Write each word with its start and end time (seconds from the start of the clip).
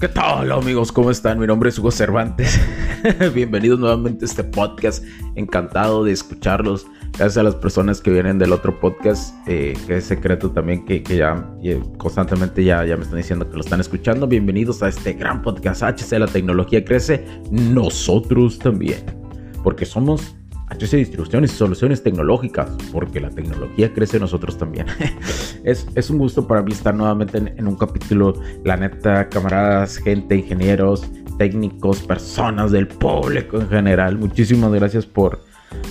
¿Qué 0.00 0.08
tal 0.08 0.50
amigos? 0.50 0.92
¿Cómo 0.92 1.10
están? 1.10 1.38
Mi 1.38 1.46
nombre 1.46 1.68
es 1.68 1.78
Hugo 1.78 1.90
Cervantes. 1.90 2.58
Bienvenidos 3.34 3.78
nuevamente 3.78 4.24
a 4.24 4.28
este 4.28 4.42
podcast. 4.42 5.04
Encantado 5.34 6.04
de 6.04 6.12
escucharlos. 6.12 6.86
Gracias 7.18 7.36
a 7.36 7.42
las 7.42 7.54
personas 7.56 8.00
que 8.00 8.10
vienen 8.10 8.38
del 8.38 8.54
otro 8.54 8.80
podcast, 8.80 9.34
eh, 9.46 9.76
que 9.86 9.98
es 9.98 10.04
secreto 10.04 10.52
también, 10.52 10.86
que, 10.86 11.02
ya 11.02 11.46
constantemente 11.98 12.64
ya, 12.64 12.82
ya 12.86 12.96
me 12.96 13.02
están 13.02 13.18
diciendo 13.18 13.46
que 13.50 13.56
lo 13.56 13.60
están 13.60 13.80
escuchando. 13.80 14.26
Bienvenidos 14.26 14.82
a 14.82 14.88
este 14.88 15.12
gran 15.12 15.42
podcast 15.42 15.82
HC, 15.82 16.18
la 16.18 16.28
tecnología 16.28 16.82
crece. 16.82 17.26
Nosotros 17.50 18.58
también. 18.58 19.04
Porque 19.62 19.84
somos 19.84 20.34
HC 20.70 20.96
Distribuciones 20.96 21.52
y 21.52 21.56
Soluciones 21.56 22.02
Tecnológicas, 22.02 22.70
porque 22.92 23.20
la 23.20 23.30
tecnología 23.30 23.92
crece 23.92 24.18
nosotros 24.18 24.56
también. 24.56 24.86
es, 25.64 25.86
es, 25.94 26.10
un 26.10 26.18
gusto 26.18 26.46
para 26.46 26.62
mí 26.62 26.72
estar 26.72 26.94
nuevamente 26.94 27.38
en, 27.38 27.66
un 27.66 27.76
capítulo, 27.76 28.34
la 28.64 28.76
neta, 28.76 29.28
camaradas, 29.28 29.98
gente, 29.98 30.36
ingenieros, 30.36 31.06
técnicos, 31.38 32.00
personas 32.02 32.70
del 32.70 32.86
público 32.86 33.60
en 33.60 33.68
general. 33.68 34.16
Muchísimas 34.18 34.72
gracias 34.72 35.06
por, 35.06 35.40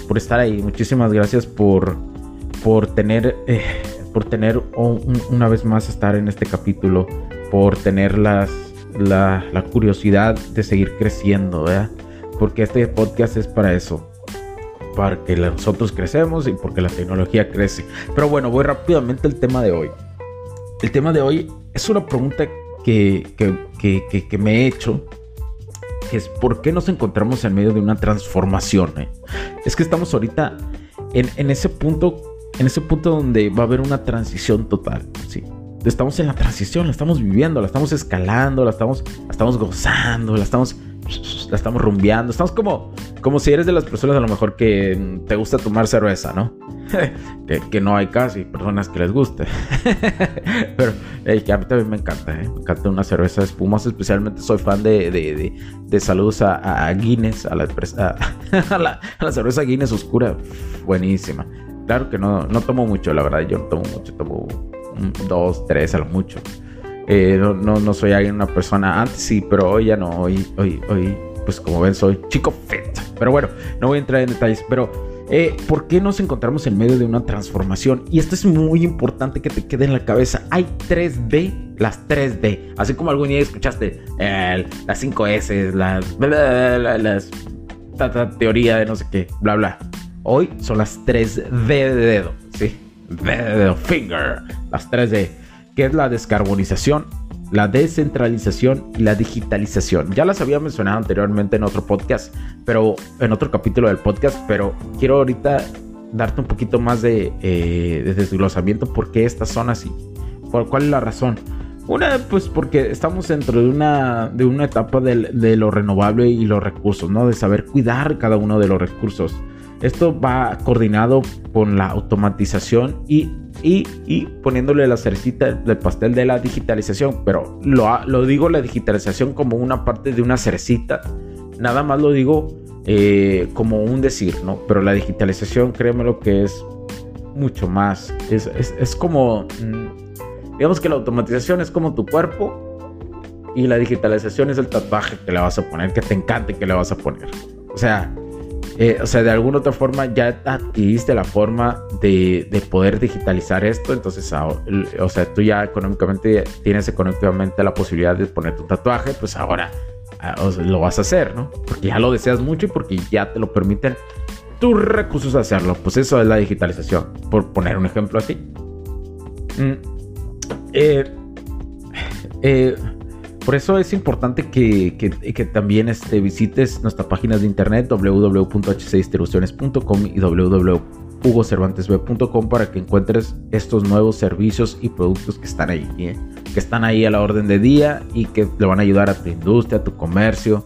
por 0.08 0.18
estar 0.18 0.40
ahí, 0.40 0.62
muchísimas 0.62 1.12
gracias 1.12 1.46
por, 1.46 1.98
por 2.64 2.88
tener, 2.88 3.36
eh, 3.48 3.62
por 4.14 4.26
tener 4.26 4.62
una 4.76 5.50
vez 5.50 5.66
más 5.66 5.90
estar 5.90 6.16
en 6.16 6.30
este 6.30 6.46
capítulo, 6.46 7.06
por 7.52 7.78
tener 7.78 8.18
las, 8.18 8.50
la, 8.98 9.44
la 9.52 9.64
curiosidad 9.64 10.40
de 10.54 10.64
seguir 10.64 10.94
creciendo, 10.98 11.64
¿verdad? 11.64 11.90
Porque 12.40 12.64
este 12.64 12.88
podcast 12.88 13.36
es 13.36 13.48
para 13.48 13.74
eso 13.74 14.10
porque 15.00 15.38
nosotros 15.38 15.94
crecemos 15.94 16.46
y 16.48 16.52
porque 16.52 16.82
la 16.82 16.90
tecnología 16.90 17.50
crece. 17.50 17.86
Pero 18.14 18.28
bueno, 18.28 18.50
voy 18.50 18.66
rápidamente 18.66 19.28
al 19.28 19.36
tema 19.36 19.64
de 19.64 19.72
hoy. 19.72 19.90
El 20.82 20.92
tema 20.92 21.14
de 21.14 21.22
hoy 21.22 21.50
es 21.74 21.90
una 21.90 22.06
pregunta 22.06 22.48
que, 22.84 23.26
que, 23.38 24.38
me 24.38 24.56
he 24.58 24.68
hecho, 24.68 25.06
que 26.10 26.18
es 26.18 26.28
¿por 26.28 26.62
qué 26.62 26.74
nos 26.74 26.90
encontramos 26.90 27.46
en 27.46 27.54
medio 27.54 27.72
de 27.72 27.80
una 27.80 27.96
transformación? 27.96 28.94
Eh? 28.98 29.10
Es 29.66 29.78
que 29.78 29.84
estamos 29.84 30.14
ahorita 30.14 30.58
en, 31.14 31.30
en, 31.38 31.50
ese 31.50 31.70
punto, 31.70 32.38
en 32.60 32.66
ese 32.68 32.82
punto 32.82 33.12
donde 33.12 33.50
va 33.50 33.64
a 33.64 33.68
haber 33.68 33.80
una 33.80 34.04
transición 34.04 34.68
total, 34.68 35.08
¿sí? 35.30 35.46
Estamos 35.86 36.20
en 36.20 36.28
la 36.28 36.36
transición, 36.36 36.88
la 36.88 36.92
estamos 36.92 37.22
viviendo, 37.22 37.62
la 37.62 37.68
estamos 37.68 37.94
escalando, 37.94 38.66
la 38.66 38.72
estamos, 38.72 39.02
la 39.26 39.32
estamos 39.32 39.58
gozando, 39.58 40.36
la 40.36 40.44
estamos 40.44 40.76
la 41.50 41.56
estamos 41.56 41.82
rumbeando. 41.82 42.32
Estamos 42.32 42.52
como, 42.52 42.92
como 43.22 43.40
si 43.40 43.52
eres 43.52 43.66
de 43.66 43.72
las 43.72 43.86
personas 43.86 44.16
a 44.18 44.20
lo 44.20 44.28
mejor 44.28 44.56
que 44.56 45.20
te 45.28 45.36
gusta 45.36 45.58
tomar 45.58 45.88
cerveza, 45.88 46.34
¿no? 46.34 46.54
que, 47.72 47.82
no 47.82 47.96
hay 47.96 48.08
casi 48.08 48.44
personas 48.46 48.90
que 48.90 49.00
les 49.00 49.12
guste. 49.12 49.46
Pero 50.78 50.94
que 51.24 51.54
a 51.54 51.58
mí 51.58 51.66
también 51.66 51.90
me 51.90 51.98
encanta, 51.98 52.34
¿eh? 52.34 52.50
Me 52.50 52.62
encanta 52.62 52.90
una 52.90 53.04
cerveza 53.04 53.44
espumosa. 53.44 53.90
Especialmente 53.90 54.42
soy 54.42 54.58
fan 54.58 54.84
de, 54.84 55.12
de, 55.12 55.54
de, 55.88 56.00
saludos 56.00 56.42
a, 56.42 56.92
Guinness, 56.94 57.46
a 57.46 57.56
la, 57.56 57.64
a, 58.70 58.78
la, 58.78 59.00
a 59.20 59.26
la 59.26 59.32
cerveza 59.32 59.62
Guinness 59.64 59.92
oscura. 59.92 60.36
Buenísima. 60.86 61.46
Claro 61.88 62.10
que 62.10 62.18
no, 62.18 62.46
no 62.48 62.62
tomo 62.62 62.86
mucho, 62.86 63.14
la 63.14 63.24
verdad. 63.24 63.42
Yo 63.42 63.58
no 63.60 63.66
tomo 63.66 63.84
mucho, 63.94 64.14
tomo 64.14 64.48
dos, 65.28 65.66
tres 65.66 65.96
a 65.96 66.00
lo 66.00 66.06
mucho. 66.06 66.40
Eh, 67.12 67.40
no, 67.40 67.56
no, 67.56 67.94
soy 67.96 68.12
alguien, 68.12 68.36
una 68.36 68.46
persona, 68.46 69.02
antes 69.02 69.18
sí, 69.18 69.44
pero 69.50 69.72
hoy 69.72 69.86
ya 69.86 69.98
no, 69.98 70.12
hoy, 70.12 70.46
hoy, 70.58 70.80
hoy, 70.90 71.18
pues 71.44 71.60
como 71.60 71.82
ven, 71.82 71.96
soy 71.96 72.20
chico 72.30 72.54
fit. 72.68 72.84
Pero 73.18 73.32
bueno, 73.32 73.50
no 73.82 73.88
voy 73.88 73.98
a 73.98 74.02
entrar 74.02 74.22
en 74.22 74.30
detalles, 74.30 74.64
pero 74.70 74.92
eh, 75.32 75.58
¿por 75.68 75.88
qué 75.88 76.00
nos 76.02 76.20
encontramos 76.20 76.68
en 76.68 76.78
medio 76.78 77.00
de 77.00 77.06
una 77.06 77.26
transformación? 77.26 78.06
Y 78.12 78.20
esto 78.20 78.36
es 78.36 78.46
muy 78.46 78.84
importante 78.84 79.42
que 79.42 79.50
te 79.50 79.66
quede 79.66 79.86
en 79.86 79.94
la 79.94 80.06
cabeza. 80.06 80.44
Hay 80.52 80.68
3D, 80.88 81.78
las 81.80 82.08
3D. 82.08 82.76
Así 82.78 82.94
como 82.94 83.10
algún 83.10 83.30
día 83.30 83.40
escuchaste 83.40 84.04
las 84.86 85.04
5S, 85.04 85.74
las, 85.74 86.16
las 87.98 88.38
teoría 88.38 88.78
de 88.78 88.86
no 88.86 88.96
sé 88.96 89.06
qué, 89.12 89.28
bla, 89.42 89.56
bla. 89.56 89.80
Hoy 90.22 90.48
son 90.60 90.78
las 90.78 91.00
3D 91.08 91.66
de 91.66 91.96
dedo, 91.96 92.34
¿sí? 92.54 92.78
De 93.10 93.36
dedo, 93.36 93.76
finger, 93.76 94.44
las 94.70 94.92
3D 94.92 95.49
que 95.80 95.86
es 95.86 95.94
la 95.94 96.10
descarbonización, 96.10 97.06
la 97.54 97.70
descentralización 97.70 98.92
y 98.98 99.04
la 99.04 99.16
digitalización. 99.16 100.12
Ya 100.12 100.26
las 100.26 100.42
había 100.42 100.60
mencionado 100.60 100.98
anteriormente 100.98 101.56
en 101.56 101.64
otro 101.64 101.86
podcast, 101.86 102.36
pero 102.66 102.96
en 103.22 103.32
otro 103.32 103.50
capítulo 103.50 103.88
del 103.88 103.96
podcast, 103.96 104.38
pero 104.46 104.76
quiero 105.00 105.16
ahorita 105.20 105.64
darte 106.12 106.42
un 106.42 106.48
poquito 106.48 106.82
más 106.82 107.02
de, 107.02 107.32
eh, 107.42 108.14
desglosamiento 108.14 108.92
por 108.92 109.14
qué 109.14 109.24
estas 109.24 109.48
son 109.48 109.70
así. 109.70 109.90
¿Cuál 110.52 110.84
es 110.84 110.90
la 110.90 111.00
razón? 111.00 111.40
Una, 111.88 112.18
pues 112.30 112.50
porque 112.50 112.92
estamos 112.92 113.30
dentro 113.30 113.62
de 113.62 113.70
una, 113.70 114.28
de 114.28 114.44
una 114.44 114.66
etapa 114.66 115.00
de, 115.00 115.32
de, 115.32 115.56
lo 115.56 115.72
renovable 115.72 116.28
y 116.28 116.44
los 116.44 116.62
recursos, 116.62 117.10
¿no? 117.10 117.26
De 117.26 117.32
saber 117.32 117.64
cuidar 117.64 118.18
cada 118.18 118.36
uno 118.36 118.60
de 118.60 118.68
los 118.68 118.82
recursos. 118.82 119.34
Esto 119.82 120.20
va 120.20 120.58
coordinado 120.64 121.22
con 121.54 121.78
la 121.78 121.88
automatización 121.88 123.04
y 123.08 123.30
y, 123.62 124.28
poniéndole 124.42 124.88
la 124.88 124.98
cerecita 124.98 125.52
del 125.52 125.78
pastel 125.78 126.16
de 126.16 126.26
la 126.26 126.40
digitalización. 126.40 127.24
Pero 127.26 127.60
lo, 127.64 128.06
lo, 128.06 128.26
digo 128.26 128.50
la 128.50 128.62
digitalización 128.62 129.34
como 129.34 129.58
una 129.58 129.86
parte 129.86 130.14
de 130.14 130.22
una 130.22 130.38
cerecita. 130.38 131.02
Nada 131.60 131.84
más 131.84 132.02
lo 132.02 132.12
digo 132.12 132.48
eh, 132.86 133.50
como 133.54 133.84
un 133.84 134.02
decir, 134.02 134.36
¿no? 134.44 134.60
Pero 134.68 134.82
la 134.82 134.94
digitalización, 134.94 135.72
créeme 135.72 136.04
lo 136.04 136.20
que 136.20 136.44
es 136.44 136.66
mucho 137.36 137.68
más. 137.68 138.14
Es, 138.32 138.48
es, 138.48 138.96
como, 138.96 139.44
mm, 139.62 140.58
digamos 140.58 140.80
que 140.80 140.90
la 140.90 140.96
automatización 140.96 141.62
es 141.62 141.70
como 141.70 141.94
tu 141.94 142.06
cuerpo 142.06 142.66
y 143.56 143.68
la 143.68 143.78
digitalización 143.78 144.50
es 144.52 144.58
el 144.58 144.68
tatuaje 144.68 145.18
que 145.26 145.32
le 145.32 145.40
vas 145.40 145.58
a 145.60 145.70
poner, 145.70 145.92
que 145.92 146.02
te 146.02 146.14
encante 146.14 146.54
que 146.54 146.66
le 146.66 146.74
vas 146.74 146.92
a 146.92 146.96
poner. 146.96 147.28
O 147.74 147.78
sea, 147.78 148.14
eh, 148.82 148.98
o 149.02 149.06
sea, 149.06 149.24
de 149.24 149.30
alguna 149.30 149.58
otra 149.58 149.74
forma 149.74 150.06
ya 150.06 150.42
adquiriste 150.46 151.14
la 151.14 151.26
forma 151.26 151.84
de, 152.02 152.48
de 152.50 152.62
poder 152.62 152.98
digitalizar 152.98 153.66
esto, 153.66 153.92
entonces, 153.92 154.34
o 154.34 155.10
sea, 155.10 155.26
tú 155.34 155.42
ya 155.42 155.66
económicamente 155.66 156.46
tienes 156.64 156.88
económicamente 156.88 157.62
la 157.62 157.74
posibilidad 157.74 158.16
de 158.16 158.26
poner 158.26 158.56
tu 158.56 158.64
tatuaje, 158.64 159.14
pues 159.20 159.36
ahora 159.36 159.70
ah, 160.22 160.36
lo 160.60 160.80
vas 160.80 160.98
a 160.98 161.02
hacer, 161.02 161.36
¿no? 161.36 161.52
Porque 161.68 161.88
ya 161.88 162.00
lo 162.00 162.10
deseas 162.10 162.40
mucho 162.40 162.68
y 162.68 162.70
porque 162.70 162.98
ya 163.12 163.34
te 163.34 163.40
lo 163.40 163.52
permiten 163.52 163.98
tus 164.60 164.82
recursos 164.82 165.36
hacerlo. 165.36 165.76
Pues 165.84 165.98
eso 165.98 166.22
es 166.22 166.28
la 166.28 166.38
digitalización, 166.38 167.12
por 167.30 167.52
poner 167.52 167.78
un 167.78 167.86
ejemplo 167.86 168.20
así. 168.20 168.36
Mm, 169.58 169.74
eh, 170.72 171.04
eh, 172.44 172.76
por 173.46 173.56
eso 173.56 173.78
es 173.78 173.94
importante 173.94 174.50
que, 174.50 175.50
también 175.54 175.88
este, 175.90 176.22
visites 176.22 176.82
nuestras 176.82 177.08
páginas 177.08 177.42
de 177.42 177.48
internet 177.48 177.90
www.hcdistribuciones.com 177.90 180.06
y 180.06 180.20
www.hugocervantesb.com 180.20 182.50
para 182.50 182.72
que 182.72 182.80
encuentres 182.80 183.36
estos 183.52 183.88
nuevos 183.88 184.18
servicios 184.18 184.78
y 184.82 184.90
productos 184.90 185.40
que 185.40 185.46
están 185.46 185.70
ahí, 185.70 185.88
¿eh? 185.98 186.18
que 186.54 186.60
están 186.60 186.84
ahí 186.84 187.06
a 187.06 187.12
la 187.12 187.22
orden 187.22 187.48
de 187.48 187.60
día 187.60 188.04
y 188.14 188.26
que 188.26 188.46
le 188.58 188.66
van 188.66 188.80
a 188.80 188.82
ayudar 188.84 189.10
a 189.10 189.14
tu 189.16 189.30
industria, 189.30 189.80
a 189.80 189.84
tu 189.84 189.96
comercio. 189.96 190.66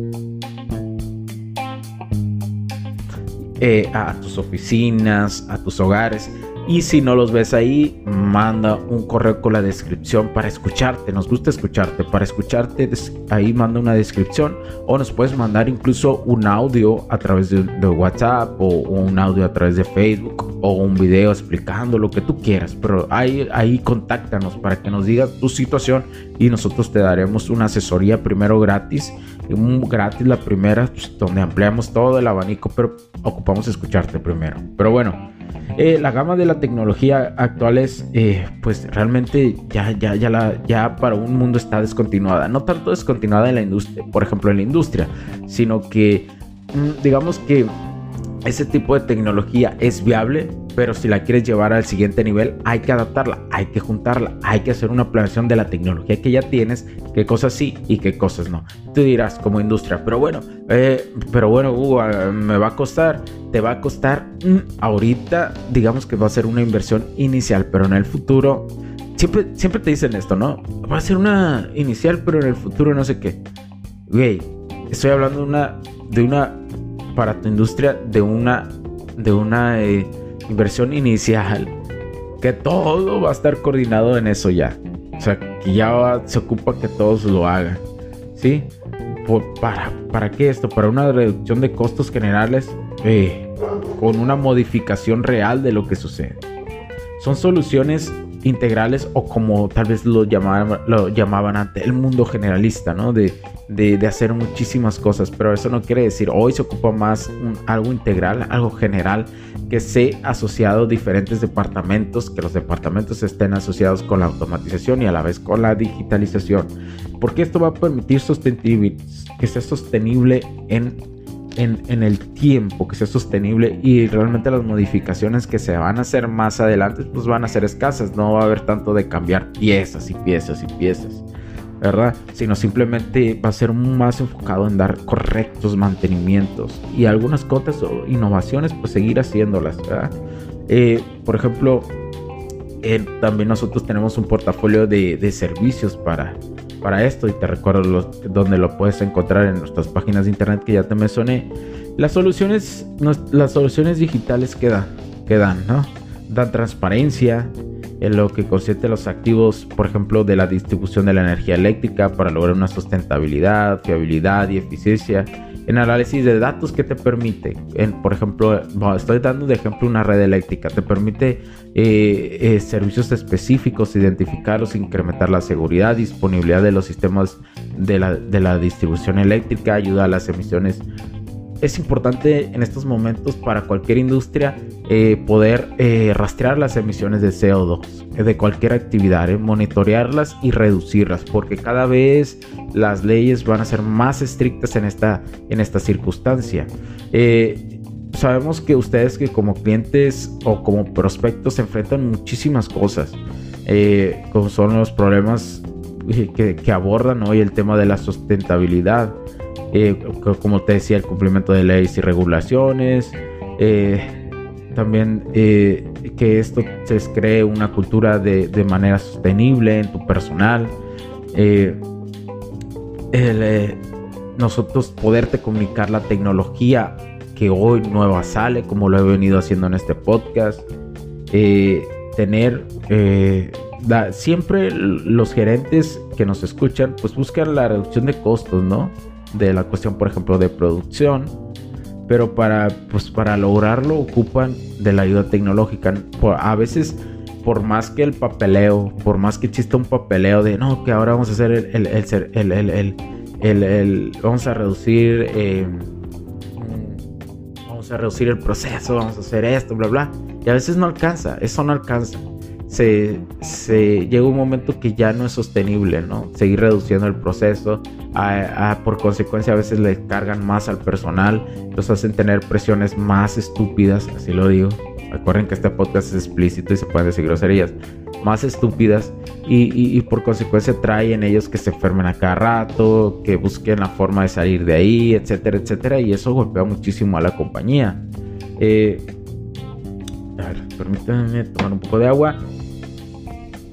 Eh, 3.63 3.87
a 3.93 4.19
tus 4.19 4.39
oficinas, 4.39 5.45
a 5.47 5.59
tus 5.59 5.79
hogares. 5.79 6.31
Y 6.67 6.81
si 6.81 6.99
no 6.99 7.15
los 7.15 7.31
ves 7.31 7.53
ahí, 7.53 8.01
manda 8.05 8.73
un 8.75 9.05
correo 9.05 9.39
con 9.39 9.53
la 9.53 9.61
descripción 9.61 10.29
para 10.29 10.47
escucharte. 10.47 11.11
Nos 11.11 11.27
gusta 11.27 11.51
escucharte. 11.51 12.03
Para 12.03 12.23
escucharte, 12.23 12.89
ahí 13.29 13.53
manda 13.53 13.79
una 13.79 13.93
descripción. 13.93 14.57
O 14.87 14.97
nos 14.97 15.11
puedes 15.11 15.37
mandar 15.37 15.69
incluso 15.69 16.23
un 16.25 16.47
audio 16.47 17.05
a 17.11 17.19
través 17.19 17.51
de, 17.51 17.87
WhatsApp 17.87 18.59
o, 18.59 18.65
un 18.67 19.19
audio 19.19 19.45
a 19.45 19.53
través 19.53 19.75
de 19.75 19.83
Facebook 19.83 20.57
o 20.61 20.73
un 20.73 20.95
video 20.95 21.31
explicando 21.31 21.99
lo 21.99 22.09
que 22.09 22.21
tú 22.21 22.41
quieras. 22.41 22.75
Pero 22.81 23.05
ahí, 23.11 23.47
ahí 23.51 23.77
contáctanos 23.77 24.57
para 24.57 24.81
que 24.81 24.89
nos 24.89 25.05
digas 25.05 25.29
tu 25.39 25.49
situación 25.49 26.03
y 26.39 26.49
nosotros 26.49 26.91
te 26.91 26.97
daremos 26.97 27.51
una 27.51 27.65
asesoría 27.65 28.23
primero 28.23 28.59
gratis. 28.59 29.13
Un 29.49 29.81
gratis 29.81 30.25
la 30.25 30.37
primera, 30.37 30.87
pues, 30.87 31.15
donde 31.19 31.41
ampliamos 31.41 31.93
todo 31.93 32.17
el 32.17 32.25
abanico, 32.25 32.71
pero 32.75 32.97
ocupamos 33.23 33.67
escucharte 33.67 34.19
primero. 34.19 34.57
Pero 34.77 34.91
bueno. 34.91 35.31
Eh, 35.77 35.97
la 35.99 36.11
gama 36.11 36.35
de 36.35 36.45
la 36.45 36.59
tecnología 36.59 37.33
actual 37.37 37.77
es, 37.77 38.05
eh, 38.13 38.45
pues 38.61 38.87
realmente 38.91 39.55
ya, 39.69 39.91
ya, 39.91 40.15
ya, 40.15 40.29
la, 40.29 40.61
ya 40.65 40.97
para 40.97 41.15
un 41.15 41.37
mundo 41.37 41.57
está 41.57 41.81
descontinuada. 41.81 42.47
No 42.47 42.63
tanto 42.63 42.89
descontinuada 42.89 43.49
en 43.49 43.55
la 43.55 43.61
industria, 43.61 44.03
por 44.11 44.23
ejemplo, 44.23 44.51
en 44.51 44.57
la 44.57 44.63
industria, 44.63 45.07
sino 45.47 45.81
que 45.81 46.27
mm, 46.73 47.01
digamos 47.03 47.39
que 47.39 47.65
ese 48.45 48.65
tipo 48.65 48.99
de 48.99 49.01
tecnología 49.01 49.75
es 49.79 50.03
viable, 50.03 50.49
pero 50.75 50.93
si 50.93 51.07
la 51.07 51.23
quieres 51.23 51.43
llevar 51.43 51.73
al 51.73 51.85
siguiente 51.85 52.23
nivel, 52.23 52.55
hay 52.65 52.79
que 52.79 52.91
adaptarla, 52.91 53.39
hay 53.51 53.67
que 53.67 53.79
juntarla, 53.79 54.37
hay 54.43 54.61
que 54.61 54.71
hacer 54.71 54.91
una 54.91 55.11
planeación 55.11 55.47
de 55.47 55.55
la 55.55 55.69
tecnología 55.69 56.21
que 56.21 56.31
ya 56.31 56.41
tienes, 56.41 56.87
qué 57.13 57.25
cosas 57.25 57.53
sí 57.53 57.77
y 57.87 57.99
qué 57.99 58.17
cosas 58.17 58.49
no. 58.49 58.63
Tú 58.93 59.01
dirás 59.01 59.39
como 59.39 59.59
industria, 59.59 60.03
pero 60.03 60.19
bueno, 60.19 60.41
eh, 60.69 61.13
pero 61.31 61.49
bueno, 61.49 61.75
ah, 61.99 62.31
me 62.31 62.57
va 62.57 62.67
a 62.67 62.75
costar, 62.75 63.23
te 63.51 63.61
va 63.61 63.71
a 63.71 63.81
costar 63.81 64.27
mm, 64.45 64.79
ahorita, 64.79 65.53
digamos 65.71 66.05
que 66.05 66.15
va 66.15 66.27
a 66.27 66.29
ser 66.29 66.45
una 66.45 66.61
inversión 66.61 67.05
inicial, 67.17 67.65
pero 67.65 67.85
en 67.85 67.93
el 67.93 68.05
futuro, 68.05 68.67
siempre, 69.15 69.47
siempre 69.53 69.81
te 69.81 69.91
dicen 69.91 70.15
esto, 70.15 70.35
¿no? 70.35 70.61
Va 70.91 70.97
a 70.97 71.01
ser 71.01 71.17
una 71.17 71.69
inicial, 71.75 72.21
pero 72.25 72.41
en 72.41 72.47
el 72.47 72.55
futuro 72.55 72.93
no 72.93 73.03
sé 73.03 73.19
qué. 73.19 73.41
Güey, 74.07 74.41
estoy 74.89 75.11
hablando 75.11 75.39
de 75.39 75.45
una, 75.45 75.79
de 76.09 76.23
una 76.23 76.61
para 77.15 77.39
tu 77.41 77.47
industria 77.47 77.99
de 78.09 78.21
una, 78.21 78.67
de 79.17 79.31
una 79.31 79.81
eh, 79.81 80.05
inversión 80.51 80.93
inicial. 80.93 81.67
Que 82.41 82.53
todo 82.53 83.21
va 83.21 83.29
a 83.29 83.31
estar 83.31 83.57
coordinado 83.61 84.17
en 84.17 84.27
eso 84.27 84.49
ya. 84.49 84.77
O 85.17 85.21
sea, 85.21 85.39
que 85.39 85.73
ya 85.73 86.21
se 86.25 86.39
ocupa 86.39 86.77
que 86.79 86.87
todos 86.87 87.23
lo 87.23 87.47
hagan. 87.47 87.77
¿Sí? 88.35 88.63
para, 89.61 89.91
¿Para 90.11 90.31
qué 90.31 90.49
esto? 90.49 90.67
Para 90.67 90.89
una 90.89 91.11
reducción 91.11 91.61
de 91.61 91.71
costos 91.71 92.11
generales 92.11 92.69
eh, 93.03 93.47
con 93.99 94.19
una 94.19 94.35
modificación 94.35 95.23
real 95.23 95.63
de 95.63 95.71
lo 95.71 95.87
que 95.87 95.95
sucede. 95.95 96.35
Son 97.23 97.35
soluciones 97.35 98.11
integrales 98.43 99.07
o 99.13 99.25
como 99.25 99.69
tal 99.69 99.85
vez 99.85 100.03
lo 100.05 100.23
lo 100.23 101.07
llamaban 101.09 101.55
antes, 101.55 101.83
el 101.83 101.93
mundo 101.93 102.25
generalista, 102.25 102.95
¿no? 102.95 103.13
De, 103.13 103.31
de, 103.75 104.07
hacer 104.07 104.33
muchísimas 104.33 104.99
cosas, 104.99 105.31
pero 105.31 105.53
eso 105.53 105.69
no 105.69 105.81
quiere 105.81 106.03
decir 106.03 106.29
hoy 106.31 106.51
se 106.51 106.61
ocupa 106.61 106.91
más 106.91 107.31
algo 107.67 107.91
integral, 107.91 108.47
algo 108.49 108.71
general, 108.71 109.25
que 109.69 109.79
se 109.79 110.17
asociado 110.23 110.85
diferentes 110.85 111.41
departamentos, 111.41 112.29
que 112.29 112.41
los 112.41 112.53
departamentos 112.53 113.23
estén 113.23 113.53
asociados 113.53 114.03
con 114.03 114.19
la 114.19 114.27
automatización 114.27 115.01
y 115.01 115.05
a 115.05 115.11
la 115.11 115.21
vez 115.21 115.39
con 115.39 115.61
la 115.61 115.75
digitalización, 115.75 116.67
porque 117.19 117.41
esto 117.43 117.59
va 117.59 117.69
a 117.69 117.73
permitir 117.73 118.21
que 119.39 119.47
sea 119.47 119.61
sostenible 119.61 120.41
en 120.67 121.21
en, 121.57 122.03
el 122.03 122.19
tiempo, 122.19 122.87
que 122.87 122.95
sea 122.95 123.07
sostenible 123.07 123.79
y 123.83 124.07
realmente 124.07 124.49
las 124.51 124.63
modificaciones 124.63 125.47
que 125.47 125.59
se 125.59 125.77
van 125.77 125.97
a 125.97 126.01
hacer 126.01 126.27
más 126.27 126.59
adelante 126.59 127.03
pues 127.03 127.25
van 127.25 127.43
a 127.43 127.47
ser 127.47 127.63
escasas, 127.63 128.15
no 128.15 128.33
va 128.33 128.41
a 128.41 128.45
haber 128.45 128.61
tanto 128.61 128.93
de 128.93 129.07
cambiar 129.07 129.51
piezas 129.51 130.09
y 130.09 130.13
piezas 130.13 130.63
y 130.63 130.67
piezas, 130.75 131.23
¿verdad? 131.81 132.15
Sino 132.33 132.55
simplemente 132.55 133.39
va 133.43 133.49
a 133.49 133.51
ser 133.51 133.73
más 133.73 134.21
enfocado 134.21 134.67
en 134.67 134.77
dar 134.77 134.97
correctos 134.99 135.75
mantenimientos 135.75 136.79
y 136.95 137.05
algunas 137.05 137.43
cosas 137.43 137.81
o 137.81 138.05
innovaciones 138.07 138.73
pues 138.73 138.93
seguir 138.93 139.19
haciéndolas, 139.19 139.77
¿verdad? 139.77 140.11
Eh, 140.69 141.01
por 141.25 141.35
ejemplo, 141.35 141.81
eh, 142.83 143.03
también 143.19 143.49
nosotros 143.49 143.85
tenemos 143.85 144.17
un 144.17 144.25
portafolio 144.25 144.85
de, 144.85 145.17
de 145.17 145.31
servicios 145.31 145.97
para 145.97 146.35
para 146.81 147.05
esto 147.05 147.27
y 147.27 147.31
te 147.33 147.47
recuerdo 147.47 147.83
los, 147.83 148.33
donde 148.33 148.57
lo 148.57 148.75
puedes 148.77 149.01
encontrar 149.01 149.45
en 149.45 149.59
nuestras 149.59 149.87
páginas 149.87 150.25
de 150.25 150.31
internet 150.31 150.63
que 150.63 150.73
ya 150.73 150.83
te 150.83 150.95
mencioné. 150.95 151.47
Las 151.97 152.13
soluciones, 152.13 152.85
las 153.31 153.51
soluciones 153.53 153.99
digitales 153.99 154.55
que, 154.55 154.73
que 155.27 155.37
dan, 155.37 155.65
¿no? 155.67 155.85
Dan 156.27 156.51
transparencia 156.51 157.47
en 158.01 158.17
lo 158.17 158.29
que 158.29 158.43
consiente 158.43 158.89
los 158.89 159.07
activos, 159.07 159.67
por 159.77 159.85
ejemplo, 159.85 160.23
de 160.23 160.35
la 160.35 160.47
distribución 160.47 161.05
de 161.05 161.13
la 161.13 161.21
energía 161.21 161.53
eléctrica 161.55 162.09
para 162.09 162.31
lograr 162.31 162.55
una 162.55 162.67
sustentabilidad, 162.67 163.81
fiabilidad 163.83 164.49
y 164.49 164.57
eficiencia. 164.57 165.23
En 165.67 165.77
análisis 165.77 166.25
de 166.25 166.39
datos 166.39 166.71
que 166.71 166.83
te 166.83 166.95
permite, 166.95 167.55
por 168.01 168.13
ejemplo, 168.13 168.59
estoy 168.95 169.19
dando 169.19 169.45
de 169.45 169.53
ejemplo 169.53 169.87
una 169.87 170.01
red 170.01 170.19
eléctrica, 170.19 170.69
te 170.69 170.81
permite 170.81 171.43
eh, 171.75 172.37
eh, 172.41 172.59
servicios 172.59 173.11
específicos, 173.11 173.95
identificarlos, 173.95 174.75
incrementar 174.75 175.29
la 175.29 175.39
seguridad, 175.39 175.95
disponibilidad 175.95 176.63
de 176.63 176.71
los 176.71 176.85
sistemas 176.85 177.37
de 177.77 177.99
la, 177.99 178.15
de 178.15 178.39
la 178.39 178.57
distribución 178.57 179.19
eléctrica, 179.19 179.75
ayuda 179.75 180.05
a 180.05 180.07
las 180.07 180.27
emisiones 180.27 180.81
es 181.61 181.77
importante 181.77 182.45
en 182.45 182.63
estos 182.63 182.85
momentos 182.85 183.35
para 183.35 183.61
cualquier 183.61 183.99
industria 183.99 184.57
eh, 184.89 185.23
poder 185.27 185.69
eh, 185.77 186.11
rastrear 186.15 186.57
las 186.57 186.75
emisiones 186.75 187.21
de 187.21 187.29
CO2 187.29 187.85
eh, 188.17 188.23
de 188.23 188.35
cualquier 188.35 188.73
actividad, 188.73 189.29
monitorearlas 189.39 190.35
y 190.41 190.51
reducirlas, 190.51 191.23
porque 191.23 191.57
cada 191.57 191.85
vez 191.85 192.39
las 192.73 193.05
leyes 193.05 193.43
van 193.45 193.61
a 193.61 193.65
ser 193.65 193.81
más 193.81 194.21
estrictas 194.21 194.75
en 194.75 194.85
esta, 194.85 195.23
en 195.49 195.59
esta 195.59 195.79
circunstancia. 195.79 196.65
sabemos 198.13 198.59
que 198.59 198.75
ustedes 198.75 199.17
que 199.17 199.27
como 199.27 199.53
clientes 199.53 200.31
o 200.45 200.63
como 200.63 200.85
prospectos 200.93 201.55
se 201.55 201.61
enfrentan 201.61 202.09
muchísimas 202.09 202.67
cosas, 202.69 203.11
como 204.31 204.49
son 204.49 204.77
los 204.77 204.91
problemas 204.91 205.61
que, 206.35 206.55
que 206.55 206.71
abordan 206.71 207.27
hoy 207.27 207.39
el 207.39 207.51
tema 207.51 207.77
de 207.77 207.85
la 207.85 207.97
sustentabilidad 207.97 209.13
eh, 209.73 209.97
como 210.41 210.61
te 210.63 210.73
decía, 210.73 210.97
el 210.97 211.03
cumplimiento 211.03 211.53
de 211.53 211.63
leyes 211.63 211.97
y 211.97 212.01
regulaciones, 212.01 213.11
eh, 213.59 214.29
también 214.75 215.23
eh, 215.33 215.89
que 216.17 216.39
esto 216.39 216.61
se 216.85 216.99
cree 217.13 217.43
una 217.43 217.71
cultura 217.71 218.19
de, 218.19 218.65
manera 218.65 218.99
sostenible 218.99 219.79
en 219.79 219.91
tu 219.91 220.05
personal, 220.05 220.67
nosotros 224.37 224.89
poderte 224.89 225.39
comunicar 225.39 225.89
la 225.89 226.01
tecnología 226.01 226.97
que 227.35 227.49
hoy 227.49 227.81
nueva 227.81 228.23
sale, 228.23 228.63
como 228.63 228.89
lo 228.89 228.99
he 228.99 229.03
venido 229.03 229.37
haciendo 229.37 229.67
en 229.67 229.75
este 229.75 229.95
podcast, 229.95 230.59
tener 232.15 232.65
siempre 234.11 234.71
los 234.71 235.33
gerentes 235.33 236.01
que 236.17 236.25
nos 236.25 236.43
escuchan, 236.43 236.95
pues 236.99 237.15
buscan 237.15 237.55
la 237.55 237.69
reducción 237.69 238.05
de 238.05 238.13
costos, 238.21 238.63
¿no? 238.63 238.89
De 239.33 239.53
la 239.53 239.63
cuestión, 239.63 239.97
por 239.97 240.07
ejemplo, 240.07 240.37
de 240.37 240.49
producción. 240.49 241.25
Pero 242.07 242.35
para, 242.35 242.67
pues, 242.89 243.09
para 243.09 243.37
lograrlo 243.37 243.99
ocupan 243.99 244.55
de 244.79 244.91
la 244.91 245.03
ayuda 245.03 245.29
tecnológica. 245.29 245.93
a 246.37 246.55
veces, 246.55 246.95
por 247.45 247.63
más 247.63 247.89
que 247.89 248.03
el 248.03 248.13
papeleo, 248.13 248.93
por 249.03 249.17
más 249.17 249.37
que 249.37 249.47
exista 249.47 249.77
un 249.77 249.85
papeleo 249.85 250.43
de 250.43 250.57
no, 250.57 250.83
que 250.83 250.91
ahora 250.91 251.13
vamos 251.13 251.29
a 251.29 251.31
hacer 251.33 251.51
el, 251.51 251.87
el, 251.87 252.95
el, 253.41 253.63
el 253.63 254.11
vamos 254.21 254.45
a 254.45 254.53
reducir, 254.53 255.27
eh, 255.33 255.65
vamos 257.67 257.91
a 257.91 257.97
reducir 257.97 258.27
el 258.27 258.39
proceso, 258.39 258.95
vamos 258.95 259.15
a 259.17 259.21
hacer 259.21 259.45
esto, 259.45 259.75
bla, 259.75 259.87
bla. 259.87 260.11
Y 260.45 260.49
a 260.49 260.53
veces 260.53 260.75
no 260.75 260.87
alcanza, 260.87 261.37
eso 261.39 261.63
no 261.63 261.71
alcanza 261.71 262.19
se, 262.71 264.07
llega 264.07 264.23
un 264.23 264.37
momento 264.37 264.79
que 264.79 264.93
ya 264.93 265.11
no 265.11 265.25
es 265.25 265.33
sostenible, 265.33 266.01
¿no? 266.01 266.31
Seguir 266.35 266.61
reduciendo 266.61 267.05
el 267.05 267.15
proceso, 267.15 267.81
por 268.85 268.97
consecuencia 268.97 269.51
a 269.53 269.57
veces 269.57 269.79
le 269.79 270.05
cargan 270.07 270.45
más 270.45 270.69
al 270.69 270.77
personal, 270.77 271.45
los 271.75 271.89
hacen 271.89 272.13
tener 272.13 272.39
presiones 272.39 272.97
más 272.97 273.37
estúpidas, 273.37 274.07
así 274.15 274.31
lo 274.31 274.47
digo. 274.47 274.69
Recuerden 275.11 275.47
que 275.47 275.55
este 275.55 275.69
podcast 275.69 276.15
es 276.15 276.25
explícito 276.25 276.73
y 276.73 276.77
se 276.77 276.85
pueden 276.85 277.07
decir 277.07 277.25
groserías. 277.25 277.73
más 278.23 278.43
estúpidas 278.45 279.11
y, 279.47 279.99
por 280.01 280.23
consecuencia 280.23 280.73
trae 280.79 281.13
en 281.13 281.23
ellos 281.23 281.49
que 281.49 281.57
se 281.57 281.71
enfermen 281.71 282.05
a 282.05 282.13
cada 282.13 282.35
rato, 282.35 283.21
que 283.25 283.35
busquen 283.35 283.81
la 283.81 283.89
forma 283.89 284.21
de 284.21 284.29
salir 284.29 284.63
de 284.63 284.73
ahí, 284.73 285.13
etcétera, 285.13 285.57
etcétera, 285.57 285.99
y 285.99 286.13
eso 286.13 286.33
golpea 286.33 286.63
muchísimo 286.63 287.17
a 287.17 287.21
la 287.21 287.35
compañía. 287.35 288.01
Eh, 288.61 289.03
a 290.37 290.47
ver, 290.47 290.61
permítanme 290.77 291.43
tomar 291.45 291.73
un 291.73 291.79
poco 291.79 291.99
de 291.99 292.07
agua. 292.07 292.37